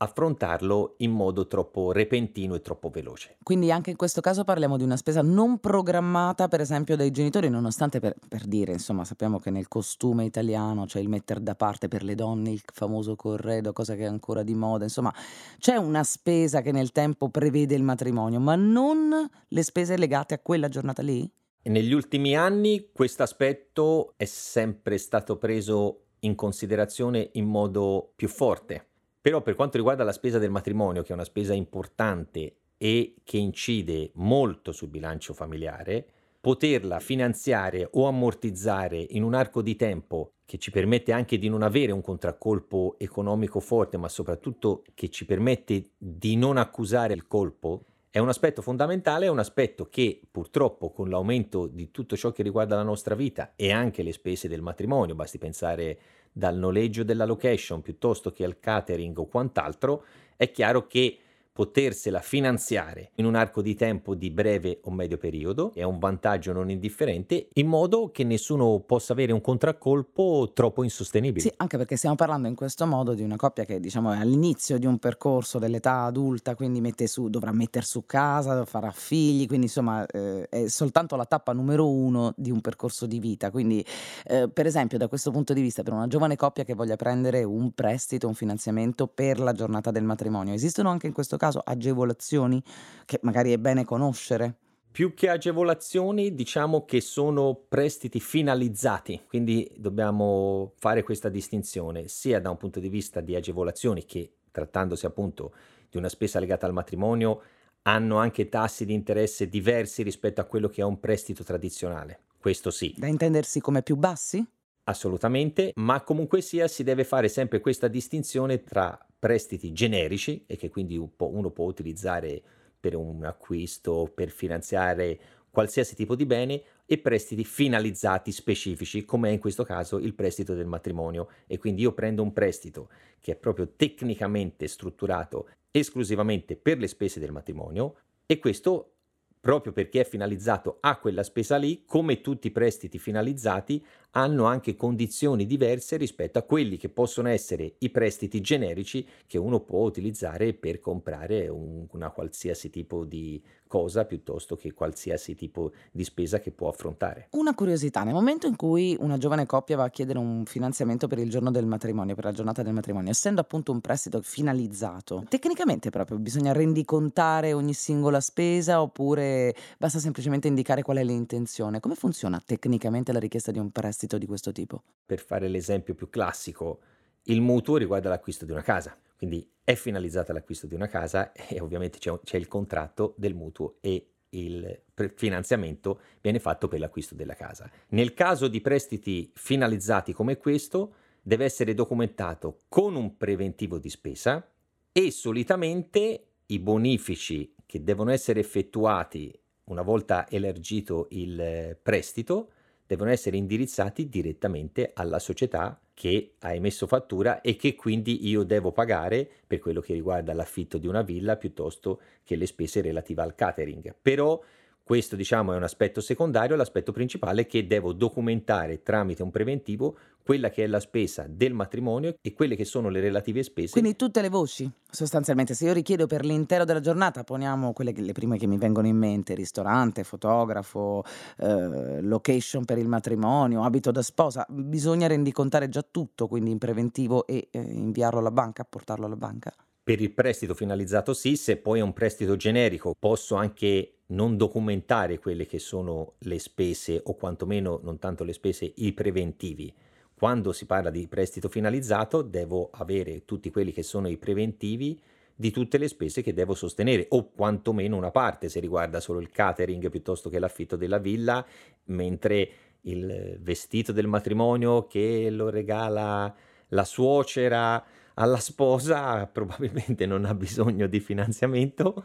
affrontarlo 0.03 0.95
in 0.99 1.11
modo 1.11 1.47
troppo 1.47 1.93
repentino 1.93 2.55
e 2.55 2.63
troppo 2.63 2.89
veloce. 2.89 3.37
Quindi 3.43 3.71
anche 3.71 3.91
in 3.91 3.97
questo 3.97 4.23
caso 4.23 4.45
parliamo 4.45 4.79
di 4.79 4.83
una 4.83 4.97
spesa 4.97 5.21
non 5.21 5.59
programmata, 5.59 6.49
per 6.49 6.61
esempio, 6.61 6.97
dai 6.97 7.11
genitori, 7.11 7.51
nonostante 7.51 8.01
per, 8.01 8.15
per 8.27 8.47
dire, 8.47 8.73
insomma, 8.73 9.05
sappiamo 9.05 9.39
che 9.39 9.51
nel 9.51 9.69
costume 9.69 10.25
italiano 10.25 10.87
c'è 10.87 11.01
il 11.01 11.09
mettere 11.09 11.43
da 11.43 11.55
parte 11.55 11.89
per 11.89 12.03
le 12.03 12.15
donne 12.15 12.51
il 12.51 12.63
famoso 12.73 13.15
corredo, 13.15 13.75
cosa 13.75 13.95
che 13.95 14.03
è 14.03 14.07
ancora 14.07 14.43
di 14.43 14.55
moda, 14.55 14.85
insomma, 14.85 15.13
c'è 15.59 15.77
una 15.77 16.03
spesa 16.03 16.63
che 16.63 16.73
nel 16.73 16.93
tempo 16.93 17.29
prevede 17.29 17.75
il 17.75 17.83
matrimonio, 17.83 18.41
ma 18.41 18.55
non 18.55 19.29
le 19.49 19.63
spese 19.63 19.99
legate 19.99 20.35
a 20.35 20.39
quella 20.39 20.69
giornata 20.69 21.03
lì? 21.03 21.31
Negli 21.63 21.93
ultimi 21.93 22.35
anni 22.35 22.89
questo 22.91 23.23
aspetto 23.23 24.15
è 24.17 24.25
sempre 24.25 24.97
stato 24.97 25.37
preso 25.37 26.05
in 26.21 26.35
considerazione 26.35 27.29
in 27.35 27.45
modo 27.45 28.13
più 28.17 28.29
forte 28.29 28.90
però 29.21 29.43
per 29.43 29.55
quanto 29.55 29.77
riguarda 29.77 30.05
la 30.05 30.13
spesa 30.13 30.39
del 30.39 30.51
matrimonio, 30.51 31.03
che 31.03 31.11
è 31.11 31.15
una 31.15 31.25
spesa 31.25 31.53
importante 31.53 32.57
e 32.79 33.17
che 33.25 33.37
incide 33.37 34.11
molto 34.15 34.73
sul 34.73 34.89
bilancio 34.89 35.35
familiare, 35.35 36.07
poterla 36.41 37.01
finanziare 37.01 37.87
o 37.93 38.07
ammortizzare 38.07 38.99
in 39.11 39.23
un 39.23 39.35
arco 39.35 39.61
di 39.61 39.77
tempo 39.77 40.33
che 40.47 40.57
ci 40.57 40.71
permette 40.71 41.13
anche 41.13 41.39
di 41.39 41.49
non 41.49 41.63
avere 41.63 41.93
un 41.93 42.01
contraccolpo 42.01 42.97
economico 42.99 43.61
forte, 43.61 43.99
ma 43.99 44.09
soprattutto 44.09 44.83
che 44.95 45.11
ci 45.11 45.27
permette 45.27 45.91
di 45.97 46.37
non 46.37 46.57
accusare 46.57 47.13
il 47.13 47.27
colpo, 47.27 47.85
è 48.11 48.19
un 48.19 48.29
aspetto 48.29 48.61
fondamentale, 48.61 49.27
è 49.27 49.29
un 49.29 49.39
aspetto 49.39 49.87
che 49.89 50.21
purtroppo 50.29 50.91
con 50.91 51.09
l'aumento 51.09 51.69
di 51.69 51.93
tutto 51.93 52.17
ciò 52.17 52.33
che 52.33 52.43
riguarda 52.43 52.75
la 52.75 52.83
nostra 52.83 53.15
vita 53.15 53.53
e 53.55 53.71
anche 53.71 54.03
le 54.03 54.13
spese 54.13 54.49
del 54.49 54.63
matrimonio, 54.63 55.15
basti 55.15 55.39
pensare 55.39 55.99
dal 56.33 56.57
noleggio 56.57 57.03
della 57.03 57.25
location 57.25 57.83
piuttosto 57.83 58.31
che 58.33 58.45
al 58.45 58.59
catering 58.59 59.19
o 59.19 59.27
quant'altro, 59.27 60.05
è 60.37 60.51
chiaro 60.51 60.87
che 60.87 61.19
potersela 61.53 62.21
finanziare 62.21 63.11
in 63.17 63.25
un 63.25 63.35
arco 63.35 63.61
di 63.61 63.75
tempo 63.75 64.15
di 64.15 64.31
breve 64.31 64.81
o 64.85 64.91
medio 64.91 65.19
periodo, 65.19 65.73
è 65.75 65.83
un 65.83 65.99
vantaggio 65.99 66.53
non 66.53 66.71
indifferente, 66.71 67.49
in 67.55 67.67
modo 67.67 68.11
che 68.11 68.25
nessuno 68.25 68.81
possa 68.81 69.13
avere 69.13 69.33
un 69.33 69.41
contraccolpo 69.41 70.53
troppo 70.55 70.83
insostenibile. 70.85 71.41
Sì, 71.41 71.53
anche 71.57 71.77
perché 71.77 71.97
stiamo 71.97 72.15
parlando 72.15 72.49
in 72.49 72.55
questo 72.55 72.87
modo 72.87 73.15
di 73.15 73.23
una 73.23 73.37
coppia 73.37 73.65
che 73.65 73.81
diciamo 73.81 74.13
è 74.13 74.19
all'inizio 74.19 74.79
di 74.79 74.87
un 74.87 74.99
percorso 74.99 75.59
dell'età 75.59 76.03
adulta, 76.03 76.55
quindi 76.55 76.81
mette 76.81 77.07
su, 77.07 77.29
dovrà 77.29 77.53
mettere 77.53 77.85
su 77.85 78.07
casa, 78.07 78.65
farà 78.65 78.91
figli, 78.91 79.47
quindi 79.47 79.67
insomma 79.67 80.07
eh, 80.07 80.49
è 80.49 80.69
soltanto 80.69 81.17
la 81.17 81.27
tappa 81.27 81.53
numero 81.53 81.91
uno 81.91 82.33
di 82.37 82.51
un 82.51 82.61
percorso 82.61 83.07
di 83.07 83.19
vita. 83.19 83.51
Quindi 83.51 83.85
eh, 84.25 84.49
per 84.49 84.67
esempio 84.67 84.99
da 84.99 85.09
questo 85.09 85.31
punto 85.31 85.53
di 85.53 85.61
vista 85.61 85.83
per 85.83 85.93
una 85.93 86.07
giovane 86.07 86.37
coppia 86.37 86.65
che 86.65 86.75
voglia 86.75 86.97
prendere 86.97 87.43
un 87.43 87.73
prestito, 87.73 88.29
un 88.29 88.35
finanziamento 88.35 89.09
per 89.09 89.41
la 89.41 89.53
giornata 89.53 89.91
del 89.91 90.05
matrimonio, 90.05 90.55
esistono 90.55 90.89
anche 90.91 91.07
in 91.07 91.13
questo 91.13 91.37
caso 91.37 91.50
caso 91.51 91.61
agevolazioni 91.65 92.63
che 93.05 93.19
magari 93.23 93.53
è 93.53 93.59
bene 93.59 93.85
conoscere? 93.85 94.57
Più 94.91 95.15
che 95.15 95.29
agevolazioni, 95.29 96.35
diciamo 96.35 96.85
che 96.85 97.01
sono 97.01 97.55
prestiti 97.69 98.19
finalizzati, 98.19 99.23
quindi 99.29 99.71
dobbiamo 99.77 100.73
fare 100.79 101.03
questa 101.03 101.29
distinzione 101.29 102.09
sia 102.09 102.41
da 102.41 102.51
un 102.51 102.57
punto 102.57 102.81
di 102.81 102.89
vista 102.89 103.21
di 103.21 103.37
agevolazioni 103.37 104.05
che, 104.05 104.33
trattandosi 104.51 105.07
appunto 105.07 105.53
di 105.89 105.97
una 105.97 106.09
spesa 106.09 106.41
legata 106.41 106.67
al 106.67 106.73
matrimonio, 106.73 107.43
hanno 107.83 108.19
anche 108.19 108.49
tassi 108.49 108.85
di 108.85 108.93
interesse 108.93 109.49
diversi 109.49 110.03
rispetto 110.03 110.41
a 110.41 110.45
quello 110.45 110.69
che 110.69 110.81
è 110.81 110.85
un 110.85 110.99
prestito 110.99 111.45
tradizionale. 111.45 112.23
Questo 112.39 112.71
sì. 112.71 112.93
Da 112.97 113.07
intendersi 113.07 113.61
come 113.61 113.83
più 113.83 113.97
bassi? 113.97 114.45
Assolutamente, 114.85 115.71
ma 115.77 116.03
comunque 116.03 116.41
sia 116.41 116.67
si 116.67 116.83
deve 116.83 117.05
fare 117.05 117.29
sempre 117.29 117.61
questa 117.61 117.87
distinzione 117.87 118.65
tra 118.65 118.99
prestiti 119.21 119.73
generici 119.73 120.45
e 120.47 120.57
che 120.57 120.71
quindi 120.71 120.97
uno 120.97 121.51
può 121.51 121.67
utilizzare 121.67 122.43
per 122.81 122.97
un 122.97 123.25
acquisto, 123.25 124.11
per 124.13 124.31
finanziare 124.31 125.21
qualsiasi 125.51 125.95
tipo 125.95 126.17
di 126.17 126.25
bene 126.25 126.63
e 126.87 126.99
prestiti 126.99 127.45
finalizzati 127.45 128.33
specifici, 128.33 129.05
come 129.05 129.29
è 129.29 129.33
in 129.33 129.39
questo 129.39 129.63
caso 129.63 129.99
il 129.99 130.15
prestito 130.15 130.55
del 130.55 130.67
matrimonio. 130.67 131.29
E 131.47 131.59
quindi 131.59 131.83
io 131.83 131.93
prendo 131.93 132.23
un 132.23 132.33
prestito 132.33 132.89
che 133.21 133.33
è 133.33 133.37
proprio 133.37 133.75
tecnicamente 133.77 134.67
strutturato 134.67 135.49
esclusivamente 135.71 136.57
per 136.57 136.79
le 136.79 136.89
spese 136.89 137.21
del 137.21 137.31
matrimonio 137.31 137.97
e 138.27 138.39
questo 138.39 138.95
proprio 139.41 139.73
perché 139.73 140.01
è 140.03 140.05
finalizzato 140.05 140.77
a 140.81 140.99
quella 140.99 141.23
spesa 141.23 141.57
lì, 141.57 141.85
come 141.87 142.21
tutti 142.21 142.49
i 142.49 142.53
prestiti 142.53 142.99
finalizzati, 142.99 143.85
hanno 144.13 144.45
anche 144.45 144.75
condizioni 144.75 145.47
diverse 145.47 145.97
rispetto 145.97 146.39
a 146.39 146.43
quelli 146.43 146.77
che 146.77 146.89
possono 146.89 147.29
essere 147.29 147.75
i 147.79 147.91
prestiti 147.91 148.41
generici 148.41 149.07
che 149.27 149.39
uno 149.39 149.61
può 149.61 149.81
utilizzare 149.81 150.53
per 150.53 150.81
comprare 150.81 151.49
un, 151.49 151.87
una 151.91 152.11
qualsiasi 152.11 152.71
tipo 152.71 153.05
di 153.05 153.41
cosa 153.69 154.05
piuttosto 154.05 154.57
che 154.57 154.73
qualsiasi 154.73 155.37
tipo 155.37 155.71
di 155.93 156.03
spesa 156.03 156.41
che 156.41 156.51
può 156.51 156.69
affrontare. 156.69 157.29
Una 157.31 157.55
curiosità, 157.55 158.03
nel 158.03 158.15
momento 158.15 158.49
in 158.49 158.57
cui 158.57 158.97
una 158.99 159.17
giovane 159.17 159.47
coppia 159.47 159.77
va 159.77 159.85
a 159.85 159.91
chiedere 159.91 160.19
un 160.19 160.45
finanziamento 160.45 161.07
per 161.07 161.21
il 161.21 161.31
giorno 161.31 161.53
del 161.53 161.67
matrimonio, 161.67 162.17
per 162.17 162.25
la 162.25 162.33
giornata 162.33 162.65
del 162.65 162.73
matrimonio, 162.73 163.13
essendo 163.13 163.41
appunto 163.41 163.71
un 163.71 163.81
prestito 163.81 164.21
finalizzato, 164.23 165.25
tecnicamente 165.29 165.91
proprio 165.91 166.19
bisogna 166.19 166.53
rendicontare 166.53 167.53
ogni 167.53 167.75
singola 167.75 168.21
spesa 168.21 168.83
oppure 168.83 169.30
basta 169.79 169.99
semplicemente 169.99 170.47
indicare 170.47 170.83
qual 170.83 170.99
è 170.99 171.05
l'intenzione? 171.05 171.81
Come 171.81 171.95
funziona 171.95 172.41
tecnicamente 172.45 173.13
la 173.13 173.19
richiesta 173.19 173.51
di 173.51 173.59
un 173.59 173.71
prestito? 173.71 174.19
di 174.21 174.27
questo 174.27 174.53
tipo? 174.53 174.83
Per 175.05 175.21
fare 175.21 175.49
l'esempio 175.49 175.95
più 175.95 176.09
classico, 176.09 176.81
il 177.25 177.41
mutuo 177.41 177.77
riguarda 177.77 178.09
l'acquisto 178.09 178.45
di 178.45 178.53
una 178.53 178.63
casa, 178.63 178.97
quindi 179.17 179.49
è 179.65 179.75
finalizzata 179.75 180.31
all'acquisto 180.31 180.67
di 180.67 180.75
una 180.75 180.87
casa 180.87 181.33
e 181.33 181.61
ovviamente 181.61 181.99
c'è, 181.99 182.17
c'è 182.23 182.37
il 182.37 182.47
contratto 182.47 183.15
del 183.17 183.35
mutuo 183.35 183.77
e 183.81 184.07
il 184.31 184.83
finanziamento 185.17 186.01
viene 186.21 186.39
fatto 186.39 186.69
per 186.69 186.79
l'acquisto 186.79 187.17
della 187.17 187.35
casa. 187.35 187.69
Nel 187.89 188.15
caso 188.15 188.47
di 188.47 188.61
prestiti 188.61 189.33
finalizzati 189.35 190.13
come 190.13 190.37
questo, 190.37 190.95
deve 191.23 191.45
essere 191.45 191.75
documentato 191.75 192.63
con 192.69 192.95
un 192.95 193.17
preventivo 193.17 193.79
di 193.79 193.91
spesa 193.91 194.49
e 194.93 195.11
solitamente 195.11 196.27
i 196.47 196.59
bonifici 196.59 197.55
che 197.71 197.85
devono 197.85 198.11
essere 198.11 198.41
effettuati 198.41 199.33
una 199.67 199.83
volta 199.83 200.29
elargito 200.29 201.07
il 201.11 201.79
prestito 201.81 202.51
devono 202.85 203.11
essere 203.11 203.37
indirizzati 203.37 204.09
direttamente 204.09 204.91
alla 204.93 205.21
società 205.21 205.81
che 205.95 206.33
ha 206.41 206.53
emesso 206.53 206.89
fattura 206.89 207.41
e 207.43 207.55
che 207.55 207.77
quindi 207.77 208.27
io 208.27 208.43
devo 208.43 208.73
pagare 208.73 209.31
per 209.47 209.61
quello 209.61 209.81
che 209.81 209.93
riguarda 209.93 210.35
l'affitto 210.35 210.79
di 210.79 210.89
una 210.89 211.03
villa 211.03 211.37
piuttosto 211.37 212.01
che 212.25 212.35
le 212.35 212.47
spese 212.47 212.81
relative 212.81 213.23
al 213.23 213.37
catering. 213.37 213.95
Però 214.03 214.43
questo 214.91 215.15
diciamo 215.15 215.53
è 215.53 215.57
un 215.57 215.63
aspetto 215.63 216.01
secondario, 216.01 216.57
l'aspetto 216.57 216.91
principale 216.91 217.43
è 217.43 217.47
che 217.47 217.65
devo 217.65 217.93
documentare 217.93 218.83
tramite 218.83 219.23
un 219.23 219.31
preventivo 219.31 219.97
quella 220.21 220.51
che 220.51 220.65
è 220.65 220.67
la 220.67 220.81
spesa 220.81 221.27
del 221.29 221.53
matrimonio 221.53 222.17
e 222.21 222.33
quelle 222.33 222.57
che 222.57 222.65
sono 222.65 222.89
le 222.89 222.99
relative 222.99 223.45
spese. 223.45 223.71
Quindi 223.71 223.95
tutte 223.95 224.21
le 224.21 224.29
voci, 224.29 224.69
sostanzialmente. 224.91 225.55
Se 225.55 225.65
io 225.65 225.73
richiedo 225.73 226.09
per 226.09 226.25
l'intero 226.25 226.65
della 226.65 226.81
giornata, 226.81 227.23
poniamo 227.23 227.73
quelle 227.73 227.93
che, 227.93 228.01
le 228.01 228.11
prime 228.11 228.37
che 228.37 228.49
mi 228.49 228.59
vengono 228.59 228.89
in 228.89 228.97
mente, 228.97 229.37
ristorante, 229.37 230.03
fotografo, 230.03 231.05
eh, 231.39 232.01
location 232.03 232.65
per 232.65 232.79
il 232.79 232.89
matrimonio, 232.89 233.63
abito 233.63 233.93
da 233.93 234.03
sposa, 234.03 234.45
bisogna 234.49 235.07
rendicontare 235.07 235.69
già 235.69 235.87
tutto, 235.89 236.27
quindi 236.27 236.51
in 236.51 236.59
preventivo 236.59 237.29
e 237.29 237.47
eh, 237.53 237.61
inviarlo 237.61 238.19
alla 238.19 238.33
banca, 238.33 238.65
portarlo 238.65 239.07
alla 239.07 239.15
banca. 239.15 239.55
Per 239.85 240.01
il 240.01 240.11
prestito 240.11 240.55
finalizzato 240.55 241.15
sì, 241.15 241.37
se 241.37 241.59
poi 241.59 241.79
è 241.79 241.83
un 241.83 241.93
prestito 241.93 242.35
generico 242.35 242.97
posso 242.99 243.37
anche 243.37 244.00
non 244.11 244.37
documentare 244.37 245.19
quelle 245.19 245.47
che 245.47 245.59
sono 245.59 246.15
le 246.19 246.39
spese 246.39 247.01
o 247.05 247.15
quantomeno 247.15 247.81
non 247.83 247.99
tanto 247.99 248.25
le 248.25 248.33
spese, 248.33 248.73
i 248.77 248.93
preventivi. 248.93 249.73
Quando 250.15 250.53
si 250.53 250.67
parla 250.67 250.91
di 250.91 251.07
prestito 251.09 251.49
finalizzato 251.49 252.23
devo 252.23 252.71
avere 252.73 253.25
tutti 253.25 253.51
quelli 253.51 253.73
che 253.73 253.83
sono 253.83 254.09
i 254.09 254.19
preventivi 254.19 255.01
di 255.35 255.51
tutte 255.51 255.79
le 255.79 255.89
spese 255.89 256.21
che 256.21 256.35
devo 256.35 256.55
sostenere 256.55 257.07
o 257.11 257.31
quantomeno 257.31 257.97
una 257.97 258.11
parte 258.11 258.51
se 258.51 258.61
riguarda 258.61 259.01
solo 259.01 259.21
il 259.21 259.31
catering 259.31 259.89
piuttosto 259.89 260.29
che 260.29 260.39
l'affitto 260.39 260.77
della 260.77 260.99
villa, 260.99 261.45
mentre 261.85 262.51
il 262.83 263.39
vestito 263.41 263.93
del 263.93 264.07
matrimonio 264.07 264.87
che 264.87 265.31
lo 265.31 265.49
regala 265.49 266.35
la 266.69 266.85
suocera 266.85 267.83
alla 268.15 268.39
sposa 268.39 269.27
probabilmente 269.33 270.05
non 270.07 270.25
ha 270.25 270.35
bisogno 270.35 270.87
di 270.87 271.01
finanziamento 271.01 272.05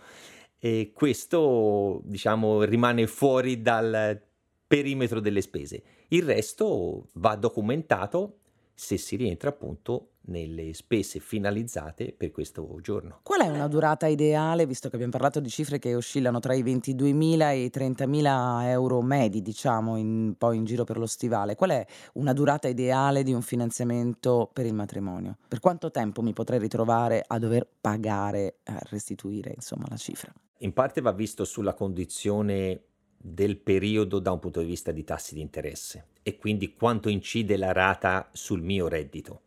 e 0.66 0.94
questo 0.96 2.02
diciamo 2.06 2.64
rimane 2.64 3.06
fuori 3.06 3.62
dal 3.62 4.20
perimetro 4.66 5.20
delle 5.20 5.42
spese. 5.42 5.84
Il 6.08 6.24
resto 6.24 7.10
va 7.14 7.36
documentato 7.36 8.38
se 8.74 8.98
si 8.98 9.16
rientra 9.16 9.50
appunto 9.50 10.14
nelle 10.22 10.74
spese 10.74 11.20
finalizzate 11.20 12.16
per 12.18 12.32
questo 12.32 12.80
giorno. 12.82 13.20
Qual 13.22 13.42
è 13.42 13.48
una 13.48 13.68
durata 13.68 14.08
ideale, 14.08 14.66
visto 14.66 14.90
che 14.90 14.96
abbiamo 14.96 15.12
parlato 15.12 15.40
di 15.40 15.50
cifre 15.50 15.78
che 15.78 15.94
oscillano 15.94 16.40
tra 16.40 16.56
i 16.56 16.64
22.000 16.64 17.42
e 17.52 17.64
i 17.66 17.72
30.000 17.72 18.64
euro 18.64 19.04
medi, 19.04 19.44
diciamo, 19.44 19.98
in, 19.98 20.34
poi 20.36 20.58
in 20.58 20.66
giro 20.66 20.84
per 20.84 20.98
lo 20.98 21.06
stivale? 21.06 21.54
Qual 21.54 21.70
è 21.70 21.86
una 22.14 22.34
durata 22.34 22.68
ideale 22.68 23.22
di 23.22 23.34
un 23.34 23.44
finanziamento 23.44 24.50
per 24.52 24.66
il 24.66 24.74
matrimonio? 24.74 25.38
Per 25.48 25.60
quanto 25.60 25.92
tempo 25.92 26.24
mi 26.24 26.34
potrei 26.34 26.58
ritrovare 26.58 27.24
a 27.26 27.38
dover 27.38 27.68
pagare, 27.80 28.56
a 28.64 28.80
restituire, 28.90 29.52
insomma, 29.54 29.86
la 29.90 29.98
cifra? 29.98 30.34
In 30.60 30.72
parte 30.74 31.02
va 31.02 31.12
visto 31.12 31.44
sulla 31.44 31.74
condizione 31.74 32.82
del 33.18 33.58
periodo 33.58 34.20
da 34.20 34.32
un 34.32 34.40
punto 34.40 34.62
di 34.62 34.68
vista 34.68 34.92
di 34.92 35.04
tassi 35.04 35.34
di 35.34 35.42
interesse 35.42 36.08
e 36.24 36.38
quindi 36.38 36.74
quanto 36.74 37.10
incide 37.10 37.58
la 37.58 37.74
rata 37.74 38.30
sul 38.32 38.62
mio 38.62 38.88
reddito. 38.88 39.42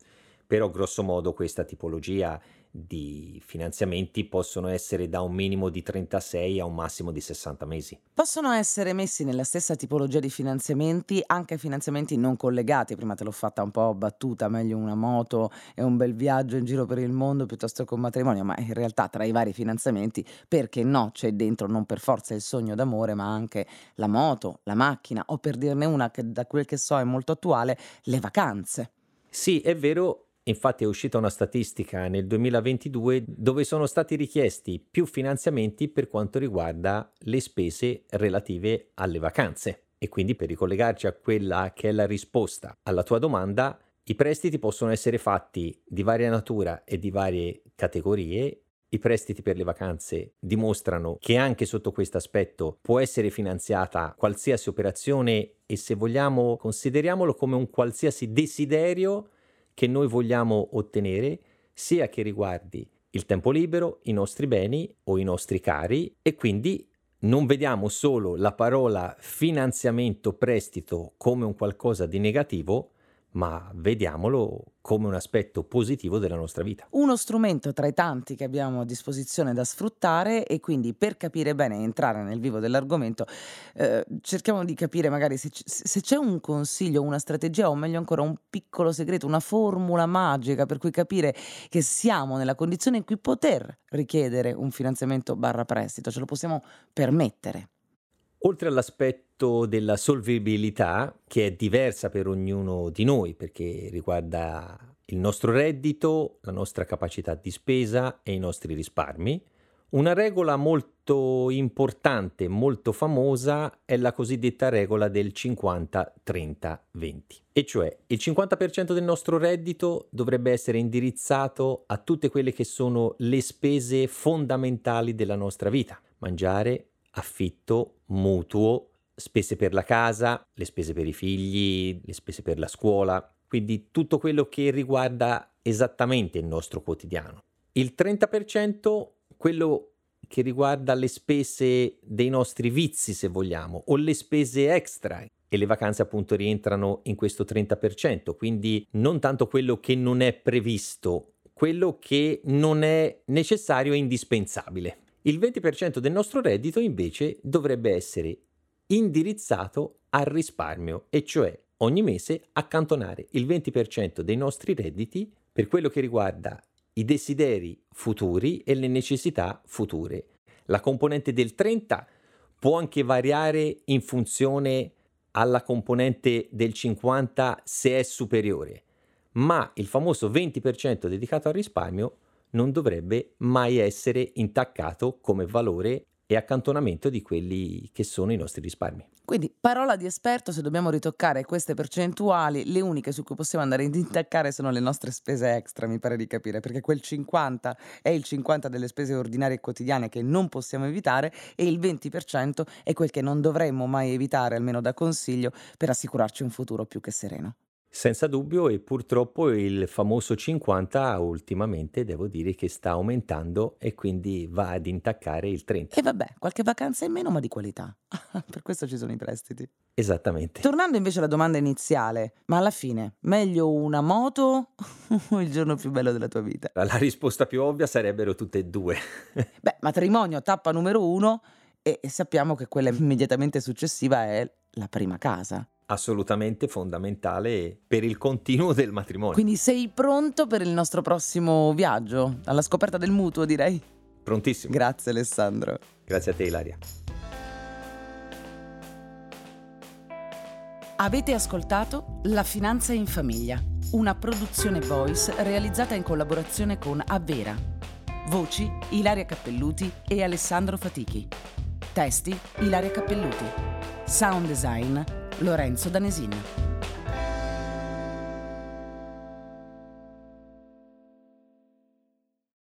Però 0.46 0.70
grosso 0.70 1.02
modo 1.02 1.32
questa 1.32 1.64
tipologia 1.64 2.40
di 2.86 3.40
finanziamenti 3.44 4.24
possono 4.24 4.68
essere 4.68 5.08
da 5.08 5.20
un 5.20 5.32
minimo 5.32 5.68
di 5.68 5.82
36 5.82 6.60
a 6.60 6.64
un 6.64 6.74
massimo 6.74 7.10
di 7.10 7.20
60 7.20 7.66
mesi. 7.66 7.98
Possono 8.14 8.50
essere 8.52 8.92
messi 8.92 9.24
nella 9.24 9.44
stessa 9.44 9.74
tipologia 9.74 10.20
di 10.20 10.30
finanziamenti 10.30 11.22
anche 11.26 11.58
finanziamenti 11.58 12.16
non 12.16 12.36
collegati, 12.36 12.96
prima 12.96 13.14
te 13.14 13.24
l'ho 13.24 13.30
fatta 13.30 13.62
un 13.62 13.70
po' 13.70 13.94
battuta, 13.94 14.48
meglio 14.48 14.76
una 14.76 14.94
moto 14.94 15.50
e 15.74 15.82
un 15.82 15.96
bel 15.96 16.14
viaggio 16.14 16.56
in 16.56 16.64
giro 16.64 16.86
per 16.86 16.98
il 16.98 17.12
mondo 17.12 17.46
piuttosto 17.46 17.84
che 17.84 17.94
un 17.94 18.00
matrimonio, 18.00 18.44
ma 18.44 18.54
in 18.58 18.74
realtà 18.74 19.08
tra 19.08 19.24
i 19.24 19.32
vari 19.32 19.52
finanziamenti, 19.52 20.24
perché 20.46 20.82
no, 20.82 21.10
c'è 21.12 21.32
dentro 21.32 21.66
non 21.66 21.84
per 21.84 22.00
forza 22.00 22.34
il 22.34 22.40
sogno 22.40 22.74
d'amore, 22.74 23.14
ma 23.14 23.26
anche 23.26 23.66
la 23.94 24.06
moto, 24.06 24.60
la 24.64 24.74
macchina 24.74 25.22
o 25.26 25.38
per 25.38 25.56
dirne 25.56 25.86
una 25.86 26.10
che 26.10 26.30
da 26.30 26.46
quel 26.46 26.64
che 26.64 26.76
so 26.76 26.98
è 26.98 27.04
molto 27.04 27.32
attuale, 27.32 27.78
le 28.04 28.20
vacanze. 28.20 28.90
Sì, 29.30 29.60
è 29.60 29.76
vero, 29.76 30.27
Infatti 30.48 30.84
è 30.84 30.86
uscita 30.86 31.18
una 31.18 31.28
statistica 31.28 32.08
nel 32.08 32.26
2022 32.26 33.22
dove 33.26 33.64
sono 33.64 33.84
stati 33.84 34.16
richiesti 34.16 34.80
più 34.80 35.04
finanziamenti 35.04 35.88
per 35.88 36.08
quanto 36.08 36.38
riguarda 36.38 37.12
le 37.18 37.40
spese 37.40 38.04
relative 38.08 38.92
alle 38.94 39.18
vacanze. 39.18 39.82
E 39.98 40.08
quindi 40.08 40.34
per 40.36 40.48
ricollegarci 40.48 41.06
a 41.06 41.12
quella 41.12 41.72
che 41.74 41.90
è 41.90 41.92
la 41.92 42.06
risposta 42.06 42.78
alla 42.84 43.02
tua 43.02 43.18
domanda, 43.18 43.78
i 44.04 44.14
prestiti 44.14 44.58
possono 44.58 44.90
essere 44.90 45.18
fatti 45.18 45.78
di 45.84 46.02
varia 46.02 46.30
natura 46.30 46.82
e 46.84 46.98
di 46.98 47.10
varie 47.10 47.62
categorie 47.74 48.62
I 48.90 48.98
prestiti 48.98 49.42
per 49.42 49.58
le 49.58 49.64
vacanze 49.64 50.32
dimostrano 50.38 51.18
che 51.20 51.36
anche 51.36 51.66
sotto 51.66 51.92
questo 51.92 52.16
aspetto 52.16 52.78
può 52.80 53.00
essere 53.00 53.28
finanziata 53.28 54.14
qualsiasi 54.16 54.70
operazione 54.70 55.56
e 55.66 55.76
se 55.76 55.94
vogliamo 55.94 56.56
consideriamolo 56.56 57.34
come 57.34 57.54
un 57.54 57.68
qualsiasi 57.68 58.32
desiderio 58.32 59.28
che 59.78 59.86
noi 59.86 60.08
vogliamo 60.08 60.70
ottenere, 60.72 61.38
sia 61.72 62.08
che 62.08 62.22
riguardi 62.22 62.84
il 63.10 63.26
tempo 63.26 63.52
libero, 63.52 64.00
i 64.02 64.12
nostri 64.12 64.48
beni 64.48 64.92
o 65.04 65.18
i 65.18 65.22
nostri 65.22 65.60
cari. 65.60 66.16
E 66.20 66.34
quindi 66.34 66.84
non 67.20 67.46
vediamo 67.46 67.88
solo 67.88 68.34
la 68.34 68.52
parola 68.54 69.14
finanziamento, 69.20 70.32
prestito 70.32 71.14
come 71.16 71.44
un 71.44 71.54
qualcosa 71.54 72.06
di 72.06 72.18
negativo, 72.18 72.90
ma 73.32 73.70
vediamolo 73.74 74.72
come 74.80 75.06
un 75.06 75.14
aspetto 75.14 75.64
positivo 75.64 76.18
della 76.18 76.34
nostra 76.34 76.62
vita. 76.62 76.86
Uno 76.92 77.16
strumento 77.16 77.72
tra 77.74 77.86
i 77.86 77.92
tanti 77.92 78.34
che 78.34 78.44
abbiamo 78.44 78.80
a 78.80 78.84
disposizione 78.84 79.52
da 79.52 79.64
sfruttare 79.64 80.46
e 80.46 80.60
quindi 80.60 80.94
per 80.94 81.18
capire 81.18 81.54
bene 81.54 81.76
e 81.76 81.82
entrare 81.82 82.22
nel 82.22 82.40
vivo 82.40 82.58
dell'argomento 82.58 83.26
eh, 83.74 84.06
cerchiamo 84.22 84.64
di 84.64 84.72
capire 84.74 85.10
magari 85.10 85.36
se, 85.36 85.50
c- 85.50 85.62
se 85.64 86.00
c'è 86.00 86.16
un 86.16 86.40
consiglio, 86.40 87.02
una 87.02 87.18
strategia 87.18 87.68
o 87.68 87.74
meglio 87.74 87.98
ancora 87.98 88.22
un 88.22 88.34
piccolo 88.48 88.92
segreto, 88.92 89.26
una 89.26 89.40
formula 89.40 90.06
magica 90.06 90.64
per 90.64 90.78
cui 90.78 90.90
capire 90.90 91.34
che 91.68 91.82
siamo 91.82 92.38
nella 92.38 92.54
condizione 92.54 92.96
in 92.96 93.04
cui 93.04 93.18
poter 93.18 93.80
richiedere 93.90 94.52
un 94.52 94.70
finanziamento 94.70 95.36
barra 95.36 95.66
prestito, 95.66 96.10
ce 96.10 96.18
lo 96.18 96.24
possiamo 96.24 96.64
permettere. 96.92 97.68
Oltre 98.42 98.68
all'aspetto 98.68 99.66
della 99.66 99.96
solvibilità, 99.96 101.18
che 101.26 101.46
è 101.46 101.52
diversa 101.52 102.08
per 102.08 102.28
ognuno 102.28 102.90
di 102.90 103.04
noi 103.04 103.34
perché 103.34 103.88
riguarda 103.90 104.78
il 105.06 105.18
nostro 105.18 105.50
reddito, 105.52 106.38
la 106.42 106.52
nostra 106.52 106.84
capacità 106.84 107.34
di 107.34 107.50
spesa 107.50 108.20
e 108.22 108.32
i 108.32 108.38
nostri 108.38 108.74
risparmi, 108.74 109.42
una 109.90 110.12
regola 110.12 110.56
molto 110.56 111.48
importante, 111.48 112.46
molto 112.46 112.92
famosa 112.92 113.80
è 113.86 113.96
la 113.96 114.12
cosiddetta 114.12 114.68
regola 114.68 115.08
del 115.08 115.32
50-30-20, 115.34 117.22
e 117.52 117.64
cioè 117.64 117.96
il 118.06 118.18
50% 118.20 118.92
del 118.92 119.02
nostro 119.02 119.38
reddito 119.38 120.08
dovrebbe 120.10 120.52
essere 120.52 120.76
indirizzato 120.76 121.84
a 121.86 121.96
tutte 121.96 122.28
quelle 122.28 122.52
che 122.52 122.64
sono 122.64 123.14
le 123.18 123.40
spese 123.40 124.06
fondamentali 124.08 125.14
della 125.14 125.36
nostra 125.36 125.70
vita, 125.70 125.98
mangiare, 126.18 126.88
affitto, 127.12 127.97
mutuo, 128.08 128.90
spese 129.14 129.56
per 129.56 129.72
la 129.72 129.82
casa, 129.82 130.46
le 130.52 130.64
spese 130.64 130.92
per 130.92 131.06
i 131.06 131.12
figli, 131.12 132.00
le 132.04 132.12
spese 132.12 132.42
per 132.42 132.58
la 132.58 132.68
scuola, 132.68 133.34
quindi 133.46 133.88
tutto 133.90 134.18
quello 134.18 134.46
che 134.48 134.70
riguarda 134.70 135.54
esattamente 135.62 136.38
il 136.38 136.46
nostro 136.46 136.82
quotidiano. 136.82 137.42
Il 137.72 137.94
30% 137.96 139.08
quello 139.36 139.92
che 140.28 140.42
riguarda 140.42 140.94
le 140.94 141.08
spese 141.08 141.98
dei 142.02 142.28
nostri 142.28 142.68
vizi, 142.68 143.14
se 143.14 143.28
vogliamo, 143.28 143.84
o 143.86 143.96
le 143.96 144.14
spese 144.14 144.72
extra. 144.74 145.24
E 145.50 145.56
le 145.56 145.64
vacanze 145.64 146.02
appunto 146.02 146.36
rientrano 146.36 147.00
in 147.04 147.14
questo 147.14 147.44
30%, 147.44 148.36
quindi 148.36 148.86
non 148.92 149.18
tanto 149.18 149.46
quello 149.46 149.80
che 149.80 149.94
non 149.94 150.20
è 150.20 150.34
previsto, 150.34 151.36
quello 151.54 151.96
che 151.98 152.42
non 152.44 152.82
è 152.82 153.22
necessario 153.26 153.94
e 153.94 153.96
indispensabile. 153.96 154.98
Il 155.28 155.38
20% 155.38 155.98
del 155.98 156.10
nostro 156.10 156.40
reddito 156.40 156.80
invece 156.80 157.38
dovrebbe 157.42 157.92
essere 157.92 158.34
indirizzato 158.86 159.98
al 160.08 160.24
risparmio, 160.24 161.04
e 161.10 161.22
cioè 161.22 161.54
ogni 161.78 162.00
mese 162.00 162.44
accantonare 162.52 163.26
il 163.32 163.46
20% 163.46 164.22
dei 164.22 164.36
nostri 164.36 164.72
redditi 164.72 165.30
per 165.52 165.68
quello 165.68 165.90
che 165.90 166.00
riguarda 166.00 166.58
i 166.94 167.04
desideri 167.04 167.78
futuri 167.90 168.60
e 168.60 168.72
le 168.72 168.88
necessità 168.88 169.60
future. 169.66 170.28
La 170.64 170.80
componente 170.80 171.34
del 171.34 171.54
30 171.54 172.06
può 172.58 172.78
anche 172.78 173.02
variare 173.02 173.82
in 173.84 174.00
funzione 174.00 174.92
alla 175.32 175.62
componente 175.62 176.48
del 176.50 176.72
50 176.72 177.60
se 177.64 177.98
è 177.98 178.02
superiore, 178.02 178.82
ma 179.32 179.70
il 179.74 179.88
famoso 179.88 180.30
20% 180.30 181.06
dedicato 181.06 181.48
al 181.48 181.54
risparmio 181.54 182.16
non 182.50 182.72
dovrebbe 182.72 183.34
mai 183.38 183.78
essere 183.78 184.30
intaccato 184.34 185.18
come 185.20 185.46
valore 185.46 186.04
e 186.30 186.36
accantonamento 186.36 187.08
di 187.08 187.22
quelli 187.22 187.88
che 187.90 188.04
sono 188.04 188.32
i 188.32 188.36
nostri 188.36 188.60
risparmi. 188.60 189.02
Quindi, 189.24 189.54
parola 189.58 189.96
di 189.96 190.04
esperto, 190.04 190.52
se 190.52 190.60
dobbiamo 190.60 190.90
ritoccare 190.90 191.44
queste 191.44 191.74
percentuali, 191.74 192.70
le 192.70 192.80
uniche 192.80 193.12
su 193.12 193.22
cui 193.22 193.34
possiamo 193.34 193.64
andare 193.64 193.84
ad 193.84 193.94
intaccare 193.94 194.52
sono 194.52 194.70
le 194.70 194.80
nostre 194.80 195.10
spese 195.10 195.54
extra, 195.54 195.86
mi 195.86 195.98
pare 195.98 196.16
di 196.16 196.26
capire, 196.26 196.60
perché 196.60 196.80
quel 196.80 197.00
50 197.00 197.76
è 198.02 198.10
il 198.10 198.24
50 198.24 198.68
delle 198.68 198.88
spese 198.88 199.14
ordinarie 199.14 199.56
e 199.56 199.60
quotidiane 199.60 200.08
che 200.08 200.22
non 200.22 200.48
possiamo 200.48 200.86
evitare 200.86 201.32
e 201.56 201.66
il 201.66 201.78
20% 201.78 202.62
è 202.84 202.92
quel 202.92 203.10
che 203.10 203.22
non 203.22 203.40
dovremmo 203.40 203.86
mai 203.86 204.12
evitare, 204.12 204.56
almeno 204.56 204.80
da 204.80 204.92
consiglio, 204.94 205.52
per 205.76 205.90
assicurarci 205.90 206.42
un 206.42 206.50
futuro 206.50 206.84
più 206.84 207.00
che 207.00 207.10
sereno. 207.10 207.56
Senza 207.90 208.26
dubbio 208.26 208.68
e 208.68 208.80
purtroppo 208.80 209.50
il 209.50 209.88
famoso 209.88 210.36
50 210.36 211.18
ultimamente 211.18 212.04
devo 212.04 212.28
dire 212.28 212.54
che 212.54 212.68
sta 212.68 212.90
aumentando 212.90 213.76
e 213.78 213.94
quindi 213.94 214.46
va 214.48 214.70
ad 214.70 214.86
intaccare 214.86 215.48
il 215.48 215.64
30. 215.64 215.96
E 215.96 216.02
vabbè, 216.02 216.34
qualche 216.38 216.62
vacanza 216.62 217.06
in 217.06 217.12
meno 217.12 217.30
ma 217.30 217.40
di 217.40 217.48
qualità. 217.48 217.96
per 218.48 218.62
questo 218.62 218.86
ci 218.86 218.98
sono 218.98 219.12
i 219.12 219.16
prestiti. 219.16 219.68
Esattamente. 219.94 220.60
Tornando 220.60 220.96
invece 220.98 221.18
alla 221.18 221.26
domanda 221.26 221.56
iniziale, 221.56 222.34
ma 222.46 222.58
alla 222.58 222.70
fine, 222.70 223.14
meglio 223.20 223.72
una 223.72 224.02
moto 224.02 224.74
o 225.30 225.40
il 225.40 225.50
giorno 225.50 225.74
più 225.74 225.90
bello 225.90 226.12
della 226.12 226.28
tua 226.28 226.42
vita? 226.42 226.70
La 226.74 226.98
risposta 226.98 227.46
più 227.46 227.62
ovvia 227.62 227.86
sarebbero 227.86 228.34
tutte 228.34 228.58
e 228.58 228.64
due. 228.64 228.96
Beh, 229.60 229.78
matrimonio 229.80 230.42
tappa 230.42 230.72
numero 230.72 231.08
uno 231.08 231.42
e 231.82 232.00
sappiamo 232.06 232.54
che 232.54 232.68
quella 232.68 232.90
immediatamente 232.90 233.60
successiva 233.60 234.24
è 234.24 234.48
la 234.72 234.88
prima 234.88 235.16
casa 235.16 235.66
assolutamente 235.90 236.68
fondamentale 236.68 237.76
per 237.86 238.04
il 238.04 238.18
continuo 238.18 238.72
del 238.72 238.92
matrimonio. 238.92 239.34
Quindi 239.34 239.56
sei 239.56 239.88
pronto 239.88 240.46
per 240.46 240.60
il 240.60 240.70
nostro 240.70 241.02
prossimo 241.02 241.72
viaggio? 241.74 242.40
Alla 242.44 242.62
scoperta 242.62 242.98
del 242.98 243.10
mutuo, 243.10 243.44
direi? 243.44 243.80
Prontissimo. 244.22 244.72
Grazie 244.72 245.12
Alessandro. 245.12 245.78
Grazie 246.04 246.32
a 246.32 246.34
te 246.34 246.44
Ilaria. 246.44 246.78
Avete 251.00 251.32
ascoltato 251.32 252.20
La 252.24 252.42
Finanza 252.42 252.92
in 252.92 253.06
Famiglia, 253.06 253.62
una 253.92 254.14
produzione 254.16 254.80
voice 254.80 255.32
realizzata 255.42 255.94
in 255.94 256.02
collaborazione 256.02 256.78
con 256.78 257.02
Avvera. 257.06 257.54
Voci 258.26 258.70
Ilaria 258.90 259.24
Cappelluti 259.24 259.90
e 260.06 260.22
Alessandro 260.22 260.76
Fatichi. 260.76 261.26
Testi 261.92 262.36
Ilaria 262.58 262.90
Cappelluti. 262.90 263.44
Sound 264.04 264.46
design 264.46 265.00
Lorenzo 265.40 265.88
Danesini. 265.88 266.67